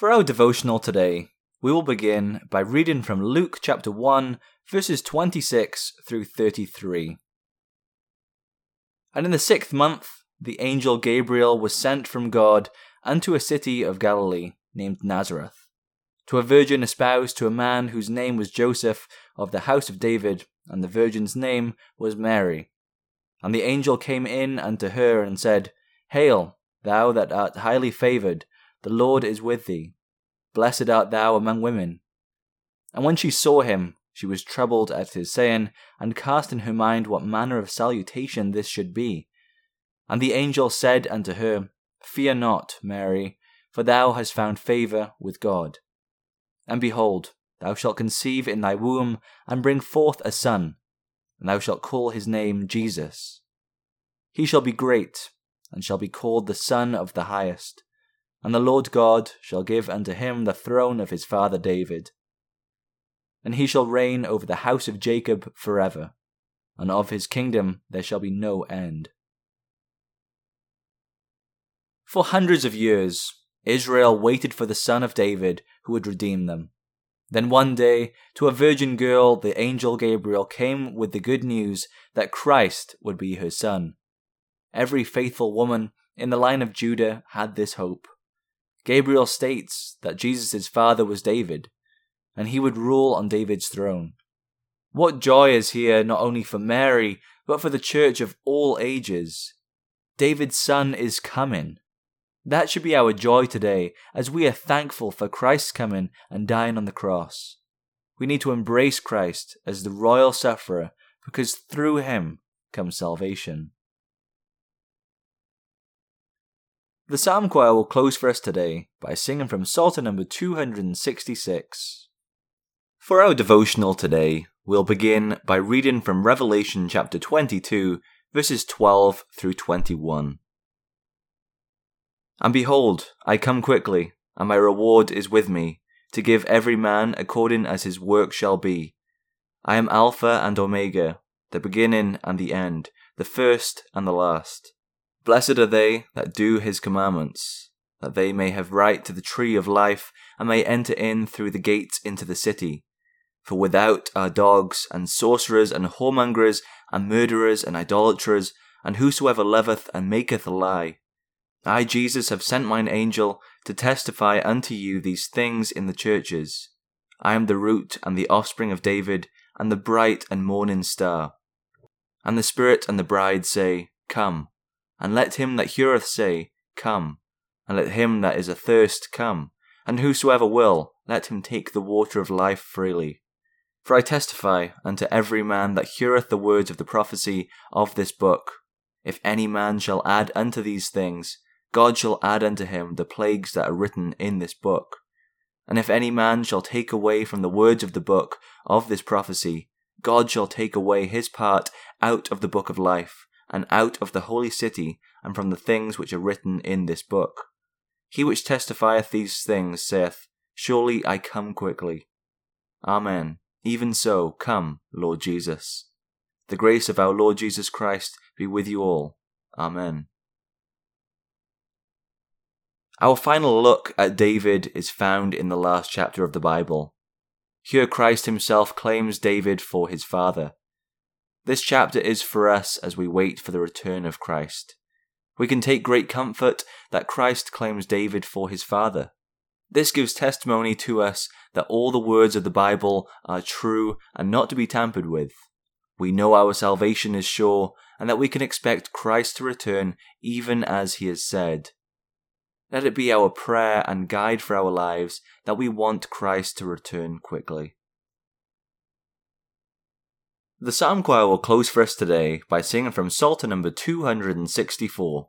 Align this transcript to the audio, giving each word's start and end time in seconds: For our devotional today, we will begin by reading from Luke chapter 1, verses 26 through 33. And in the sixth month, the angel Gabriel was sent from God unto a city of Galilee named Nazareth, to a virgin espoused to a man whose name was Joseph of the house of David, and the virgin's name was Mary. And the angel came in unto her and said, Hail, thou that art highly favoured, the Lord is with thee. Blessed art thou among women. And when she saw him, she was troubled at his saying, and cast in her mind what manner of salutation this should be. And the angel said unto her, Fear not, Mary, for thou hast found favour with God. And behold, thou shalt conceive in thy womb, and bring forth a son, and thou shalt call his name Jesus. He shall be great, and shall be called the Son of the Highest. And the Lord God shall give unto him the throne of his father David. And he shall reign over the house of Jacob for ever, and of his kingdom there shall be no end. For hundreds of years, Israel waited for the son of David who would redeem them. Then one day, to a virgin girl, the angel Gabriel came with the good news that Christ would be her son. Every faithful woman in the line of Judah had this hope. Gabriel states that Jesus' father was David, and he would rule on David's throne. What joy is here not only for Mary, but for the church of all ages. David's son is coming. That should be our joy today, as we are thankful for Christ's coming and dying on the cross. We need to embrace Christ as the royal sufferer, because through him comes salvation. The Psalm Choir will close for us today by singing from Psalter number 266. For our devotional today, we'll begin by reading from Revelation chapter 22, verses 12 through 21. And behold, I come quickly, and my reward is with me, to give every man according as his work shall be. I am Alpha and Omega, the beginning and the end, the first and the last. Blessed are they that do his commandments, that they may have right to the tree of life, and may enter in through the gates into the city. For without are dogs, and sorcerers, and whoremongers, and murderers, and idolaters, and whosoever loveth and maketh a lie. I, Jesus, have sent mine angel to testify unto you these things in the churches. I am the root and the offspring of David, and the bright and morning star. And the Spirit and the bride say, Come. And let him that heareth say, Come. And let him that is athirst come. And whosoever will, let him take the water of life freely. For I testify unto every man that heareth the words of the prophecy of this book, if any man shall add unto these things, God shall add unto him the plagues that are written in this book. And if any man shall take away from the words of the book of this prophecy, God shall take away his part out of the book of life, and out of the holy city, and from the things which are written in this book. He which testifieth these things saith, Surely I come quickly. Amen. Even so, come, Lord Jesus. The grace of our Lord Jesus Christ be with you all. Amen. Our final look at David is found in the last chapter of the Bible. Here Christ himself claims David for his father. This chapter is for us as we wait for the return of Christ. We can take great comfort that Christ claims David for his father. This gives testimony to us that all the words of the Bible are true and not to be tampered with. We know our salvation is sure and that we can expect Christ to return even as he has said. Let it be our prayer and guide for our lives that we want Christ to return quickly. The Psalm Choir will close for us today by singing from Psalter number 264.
For 0.00 0.10
our 0.10 0.24
devotional 0.24 0.78
today, 0.78 1.28
we 1.60 1.70
will 1.70 1.82
begin 1.82 2.40
by 2.48 2.60
reading 2.60 3.02
from 3.02 3.22
Luke 3.22 3.58
chapter 3.60 3.90
1, 3.90 4.40
verses 4.66 5.02
26 5.02 5.92
through 6.08 6.24
33. 6.24 7.18
And 9.14 9.26
in 9.26 9.30
the 9.30 9.38
sixth 9.38 9.74
month, 9.74 10.08
the 10.40 10.58
angel 10.58 10.96
Gabriel 10.96 11.58
was 11.60 11.74
sent 11.74 12.08
from 12.08 12.30
God 12.30 12.70
unto 13.04 13.34
a 13.34 13.40
city 13.40 13.82
of 13.82 13.98
Galilee 13.98 14.52
named 14.74 15.00
Nazareth, 15.02 15.68
to 16.28 16.38
a 16.38 16.42
virgin 16.42 16.82
espoused 16.82 17.36
to 17.36 17.46
a 17.46 17.50
man 17.50 17.88
whose 17.88 18.08
name 18.08 18.38
was 18.38 18.50
Joseph 18.50 19.06
of 19.36 19.50
the 19.50 19.66
house 19.68 19.90
of 19.90 20.00
David, 20.00 20.46
and 20.68 20.82
the 20.82 20.88
virgin's 20.88 21.36
name 21.36 21.74
was 21.98 22.16
Mary. 22.16 22.70
And 23.42 23.54
the 23.54 23.64
angel 23.64 23.98
came 23.98 24.26
in 24.26 24.58
unto 24.58 24.88
her 24.88 25.22
and 25.22 25.38
said, 25.38 25.72
Hail, 26.08 26.56
thou 26.84 27.12
that 27.12 27.32
art 27.32 27.58
highly 27.58 27.90
favoured, 27.90 28.46
the 28.82 28.90
Lord 28.90 29.24
is 29.24 29.42
with 29.42 29.66
thee. 29.66 29.94
Blessed 30.54 30.88
art 30.88 31.10
thou 31.10 31.36
among 31.36 31.60
women. 31.60 32.00
And 32.92 33.04
when 33.04 33.16
she 33.16 33.30
saw 33.30 33.60
him, 33.60 33.96
she 34.12 34.26
was 34.26 34.42
troubled 34.42 34.90
at 34.90 35.12
his 35.12 35.32
saying, 35.32 35.70
and 35.98 36.16
cast 36.16 36.52
in 36.52 36.60
her 36.60 36.72
mind 36.72 37.06
what 37.06 37.24
manner 37.24 37.58
of 37.58 37.70
salutation 37.70 38.50
this 38.50 38.66
should 38.66 38.92
be. 38.92 39.28
And 40.08 40.20
the 40.20 40.32
angel 40.32 40.70
said 40.70 41.06
unto 41.08 41.34
her, 41.34 41.70
Fear 42.02 42.36
not, 42.36 42.78
Mary, 42.82 43.38
for 43.70 43.82
thou 43.82 44.12
hast 44.12 44.32
found 44.32 44.58
favour 44.58 45.12
with 45.20 45.40
God. 45.40 45.78
And 46.66 46.80
behold, 46.80 47.34
thou 47.60 47.74
shalt 47.74 47.96
conceive 47.96 48.48
in 48.48 48.60
thy 48.60 48.74
womb, 48.74 49.18
and 49.46 49.62
bring 49.62 49.80
forth 49.80 50.20
a 50.24 50.32
son, 50.32 50.76
and 51.38 51.48
thou 51.48 51.58
shalt 51.58 51.82
call 51.82 52.10
his 52.10 52.26
name 52.26 52.66
Jesus. 52.66 53.42
He 54.32 54.46
shall 54.46 54.60
be 54.60 54.72
great, 54.72 55.30
and 55.70 55.84
shall 55.84 55.98
be 55.98 56.08
called 56.08 56.46
the 56.46 56.54
Son 56.54 56.94
of 56.94 57.12
the 57.14 57.24
Highest. 57.24 57.84
And 58.42 58.54
the 58.54 58.58
Lord 58.58 58.90
God 58.90 59.32
shall 59.40 59.62
give 59.62 59.90
unto 59.90 60.12
him 60.12 60.44
the 60.44 60.54
throne 60.54 61.00
of 61.00 61.10
his 61.10 61.24
father 61.24 61.58
David. 61.58 62.10
And 63.44 63.54
he 63.54 63.66
shall 63.66 63.86
reign 63.86 64.24
over 64.24 64.46
the 64.46 64.56
house 64.56 64.88
of 64.88 65.00
Jacob 65.00 65.52
for 65.54 65.80
ever, 65.80 66.12
and 66.78 66.90
of 66.90 67.10
his 67.10 67.26
kingdom 67.26 67.82
there 67.90 68.02
shall 68.02 68.20
be 68.20 68.30
no 68.30 68.62
end. 68.62 69.10
For 72.04 72.24
hundreds 72.24 72.64
of 72.64 72.74
years, 72.74 73.32
Israel 73.64 74.18
waited 74.18 74.52
for 74.52 74.66
the 74.66 74.74
son 74.74 75.02
of 75.02 75.14
David 75.14 75.62
who 75.84 75.92
would 75.92 76.06
redeem 76.06 76.46
them. 76.46 76.70
Then 77.30 77.48
one 77.48 77.76
day, 77.76 78.12
to 78.34 78.48
a 78.48 78.52
virgin 78.52 78.96
girl, 78.96 79.36
the 79.36 79.58
angel 79.60 79.96
Gabriel 79.96 80.44
came 80.44 80.94
with 80.94 81.12
the 81.12 81.20
good 81.20 81.44
news 81.44 81.86
that 82.14 82.32
Christ 82.32 82.96
would 83.00 83.16
be 83.16 83.36
her 83.36 83.50
son. 83.50 83.94
Every 84.74 85.04
faithful 85.04 85.54
woman 85.54 85.92
in 86.16 86.30
the 86.30 86.36
line 86.36 86.62
of 86.62 86.72
Judah 86.72 87.22
had 87.30 87.54
this 87.54 87.74
hope. 87.74 88.08
Gabriel 88.84 89.26
states 89.26 89.96
that 90.02 90.16
Jesus' 90.16 90.68
father 90.68 91.04
was 91.04 91.22
David, 91.22 91.68
and 92.36 92.48
he 92.48 92.60
would 92.60 92.76
rule 92.76 93.14
on 93.14 93.28
David's 93.28 93.68
throne. 93.68 94.14
What 94.92 95.20
joy 95.20 95.50
is 95.50 95.70
here 95.70 96.02
not 96.02 96.20
only 96.20 96.42
for 96.42 96.58
Mary, 96.58 97.20
but 97.46 97.60
for 97.60 97.68
the 97.68 97.78
church 97.78 98.20
of 98.20 98.36
all 98.44 98.78
ages. 98.80 99.54
David's 100.16 100.56
son 100.56 100.94
is 100.94 101.20
coming. 101.20 101.78
That 102.44 102.70
should 102.70 102.82
be 102.82 102.96
our 102.96 103.12
joy 103.12 103.46
today, 103.46 103.92
as 104.14 104.30
we 104.30 104.46
are 104.46 104.52
thankful 104.52 105.10
for 105.10 105.28
Christ's 105.28 105.72
coming 105.72 106.10
and 106.30 106.48
dying 106.48 106.76
on 106.76 106.86
the 106.86 106.92
cross. 106.92 107.58
We 108.18 108.26
need 108.26 108.40
to 108.42 108.52
embrace 108.52 109.00
Christ 109.00 109.56
as 109.66 109.82
the 109.82 109.90
royal 109.90 110.32
sufferer, 110.32 110.92
because 111.24 111.54
through 111.54 111.96
him 111.96 112.40
comes 112.72 112.96
salvation. 112.96 113.72
The 117.10 117.18
Psalm 117.18 117.48
Choir 117.48 117.74
will 117.74 117.84
close 117.84 118.16
for 118.16 118.28
us 118.28 118.38
today 118.38 118.88
by 119.00 119.14
singing 119.14 119.48
from 119.48 119.64
Psalter 119.64 120.00
number 120.00 120.22
266. 120.22 122.08
For 123.00 123.20
our 123.20 123.34
devotional 123.34 123.94
today, 123.94 124.46
we'll 124.64 124.84
begin 124.84 125.40
by 125.44 125.56
reading 125.56 126.02
from 126.02 126.24
Revelation 126.24 126.88
chapter 126.88 127.18
22, 127.18 128.00
verses 128.32 128.64
12 128.64 129.24
through 129.36 129.54
21. 129.54 130.38
And 132.40 132.52
behold, 132.52 133.08
I 133.26 133.38
come 133.38 133.60
quickly, 133.60 134.12
and 134.36 134.46
my 134.46 134.54
reward 134.54 135.10
is 135.10 135.28
with 135.28 135.48
me, 135.48 135.80
to 136.12 136.22
give 136.22 136.44
every 136.44 136.76
man 136.76 137.16
according 137.18 137.66
as 137.66 137.82
his 137.82 137.98
work 137.98 138.32
shall 138.32 138.56
be. 138.56 138.94
I 139.64 139.74
am 139.74 139.88
Alpha 139.88 140.40
and 140.44 140.56
Omega, 140.60 141.18
the 141.50 141.58
beginning 141.58 142.20
and 142.22 142.38
the 142.38 142.54
end, 142.54 142.90
the 143.16 143.24
first 143.24 143.82
and 143.94 144.06
the 144.06 144.12
last. 144.12 144.74
Blessed 145.24 145.58
are 145.58 145.66
they 145.66 146.06
that 146.14 146.34
do 146.34 146.58
his 146.58 146.80
commandments, 146.80 147.70
that 148.00 148.14
they 148.14 148.32
may 148.32 148.50
have 148.50 148.72
right 148.72 149.04
to 149.04 149.12
the 149.12 149.20
tree 149.20 149.54
of 149.54 149.66
life, 149.66 150.12
and 150.38 150.48
may 150.48 150.64
enter 150.64 150.94
in 150.94 151.26
through 151.26 151.50
the 151.50 151.58
gates 151.58 152.00
into 152.04 152.24
the 152.24 152.34
city. 152.34 152.84
For 153.42 153.58
without 153.58 154.10
are 154.14 154.30
dogs, 154.30 154.86
and 154.90 155.08
sorcerers, 155.08 155.72
and 155.72 155.86
whoremongers, 155.86 156.60
and 156.92 157.08
murderers, 157.08 157.62
and 157.62 157.76
idolaters, 157.76 158.52
and 158.84 158.96
whosoever 158.96 159.44
loveth 159.44 159.90
and 159.92 160.08
maketh 160.08 160.46
a 160.46 160.50
lie. 160.50 160.98
I, 161.64 161.84
Jesus, 161.84 162.30
have 162.30 162.42
sent 162.42 162.64
mine 162.64 162.88
angel 162.88 163.40
to 163.66 163.74
testify 163.74 164.40
unto 164.42 164.74
you 164.74 165.00
these 165.00 165.28
things 165.28 165.70
in 165.70 165.86
the 165.86 165.92
churches. 165.92 166.70
I 167.20 167.34
am 167.34 167.46
the 167.46 167.58
root 167.58 167.98
and 168.02 168.16
the 168.16 168.28
offspring 168.28 168.72
of 168.72 168.80
David, 168.80 169.28
and 169.58 169.70
the 169.70 169.76
bright 169.76 170.24
and 170.30 170.46
morning 170.46 170.82
star. 170.82 171.34
And 172.24 172.38
the 172.38 172.42
Spirit 172.42 172.86
and 172.88 172.98
the 172.98 173.04
bride 173.04 173.44
say, 173.44 173.90
Come. 174.08 174.48
And 175.00 175.14
let 175.14 175.36
him 175.36 175.56
that 175.56 175.68
heareth 175.68 176.04
say, 176.04 176.52
Come. 176.76 177.18
And 177.66 177.76
let 177.76 177.88
him 177.88 178.20
that 178.20 178.36
is 178.36 178.48
athirst 178.48 179.10
come. 179.12 179.52
And 179.86 180.00
whosoever 180.00 180.46
will, 180.46 180.92
let 181.08 181.26
him 181.26 181.42
take 181.42 181.72
the 181.72 181.80
water 181.80 182.20
of 182.20 182.30
life 182.30 182.60
freely. 182.60 183.22
For 183.82 183.96
I 183.96 184.02
testify 184.02 184.68
unto 184.84 185.06
every 185.10 185.42
man 185.42 185.74
that 185.74 185.88
heareth 185.96 186.28
the 186.28 186.36
words 186.36 186.70
of 186.70 186.76
the 186.76 186.84
prophecy 186.84 187.48
of 187.72 187.94
this 187.94 188.12
book, 188.12 188.52
if 189.04 189.18
any 189.24 189.46
man 189.46 189.78
shall 189.78 190.06
add 190.06 190.30
unto 190.34 190.60
these 190.62 190.90
things, 190.90 191.38
God 191.72 191.96
shall 191.96 192.18
add 192.22 192.42
unto 192.44 192.64
him 192.64 192.96
the 192.96 193.04
plagues 193.04 193.52
that 193.52 193.68
are 193.68 193.74
written 193.74 194.14
in 194.18 194.38
this 194.38 194.54
book. 194.54 194.98
And 195.66 195.78
if 195.78 195.88
any 195.88 196.10
man 196.10 196.42
shall 196.44 196.62
take 196.62 196.92
away 196.92 197.24
from 197.24 197.42
the 197.42 197.48
words 197.48 197.82
of 197.82 197.92
the 197.92 198.00
book 198.00 198.38
of 198.66 198.88
this 198.88 199.02
prophecy, 199.02 199.70
God 200.02 200.30
shall 200.30 200.46
take 200.46 200.74
away 200.74 201.06
his 201.06 201.28
part 201.28 201.70
out 202.02 202.30
of 202.30 202.40
the 202.40 202.48
book 202.48 202.70
of 202.70 202.78
life, 202.78 203.26
and 203.50 203.66
out 203.70 204.00
of 204.00 204.12
the 204.12 204.22
holy 204.22 204.50
city, 204.50 205.00
and 205.22 205.34
from 205.34 205.50
the 205.50 205.56
things 205.56 205.98
which 205.98 206.12
are 206.12 206.18
written 206.18 206.60
in 206.60 206.86
this 206.86 207.02
book. 207.02 207.46
He 208.08 208.24
which 208.24 208.44
testifieth 208.44 209.10
these 209.10 209.42
things 209.42 209.82
saith, 209.82 210.26
Surely 210.54 211.04
I 211.06 211.18
come 211.18 211.54
quickly. 211.54 212.08
Amen. 212.86 213.38
Even 213.64 213.92
so, 213.94 214.30
come, 214.30 214.80
Lord 214.92 215.20
Jesus. 215.20 215.90
The 216.48 216.56
grace 216.56 216.88
of 216.88 216.98
our 216.98 217.12
Lord 217.12 217.36
Jesus 217.36 217.70
Christ 217.70 218.16
be 218.36 218.46
with 218.46 218.66
you 218.66 218.82
all. 218.82 219.16
Amen. 219.58 220.06
Our 223.00 223.16
final 223.16 223.62
look 223.62 223.94
at 223.96 224.16
David 224.16 224.70
is 224.74 224.90
found 224.90 225.32
in 225.34 225.48
the 225.48 225.56
last 225.56 225.90
chapter 225.90 226.24
of 226.24 226.32
the 226.32 226.40
Bible. 226.40 226.94
Here 227.62 227.86
Christ 227.86 228.26
himself 228.26 228.74
claims 228.74 229.18
David 229.18 229.60
for 229.60 229.88
his 229.88 230.04
father. 230.04 230.52
This 231.50 231.62
chapter 231.62 231.98
is 231.98 232.22
for 232.22 232.48
us 232.48 232.76
as 232.76 232.96
we 232.96 233.08
wait 233.08 233.40
for 233.40 233.50
the 233.50 233.58
return 233.58 234.06
of 234.06 234.20
Christ. 234.20 234.76
We 235.36 235.48
can 235.48 235.60
take 235.60 235.82
great 235.82 236.08
comfort 236.08 236.62
that 236.92 237.08
Christ 237.08 237.50
claims 237.50 237.86
David 237.86 238.24
for 238.24 238.48
his 238.48 238.62
father. 238.62 239.10
This 239.68 239.90
gives 239.90 240.12
testimony 240.12 240.76
to 240.76 241.02
us 241.02 241.28
that 241.54 241.66
all 241.68 241.90
the 241.90 241.98
words 241.98 242.36
of 242.36 242.44
the 242.44 242.50
Bible 242.50 243.08
are 243.24 243.42
true 243.42 243.96
and 244.14 244.30
not 244.30 244.48
to 244.50 244.54
be 244.54 244.68
tampered 244.68 245.06
with. 245.06 245.32
We 245.98 246.12
know 246.12 246.34
our 246.34 246.54
salvation 246.54 247.16
is 247.16 247.24
sure 247.24 247.72
and 247.98 248.08
that 248.08 248.16
we 248.16 248.28
can 248.28 248.42
expect 248.42 248.92
Christ 248.92 249.36
to 249.38 249.44
return 249.44 249.96
even 250.22 250.62
as 250.62 250.94
he 250.94 251.08
has 251.08 251.24
said. 251.24 251.70
Let 252.70 252.84
it 252.84 252.94
be 252.94 253.12
our 253.12 253.28
prayer 253.28 253.82
and 253.88 254.08
guide 254.08 254.40
for 254.40 254.54
our 254.54 254.70
lives 254.70 255.20
that 255.46 255.58
we 255.58 255.68
want 255.68 256.10
Christ 256.10 256.58
to 256.58 256.64
return 256.64 257.18
quickly. 257.18 257.74
The 260.62 260.72
Psalm 260.72 261.02
Choir 261.02 261.26
will 261.26 261.38
close 261.38 261.70
for 261.70 261.82
us 261.82 261.94
today 261.94 262.42
by 262.50 262.60
singing 262.60 262.92
from 262.92 263.08
Psalter 263.08 263.46
number 263.46 263.70
264. 263.70 265.28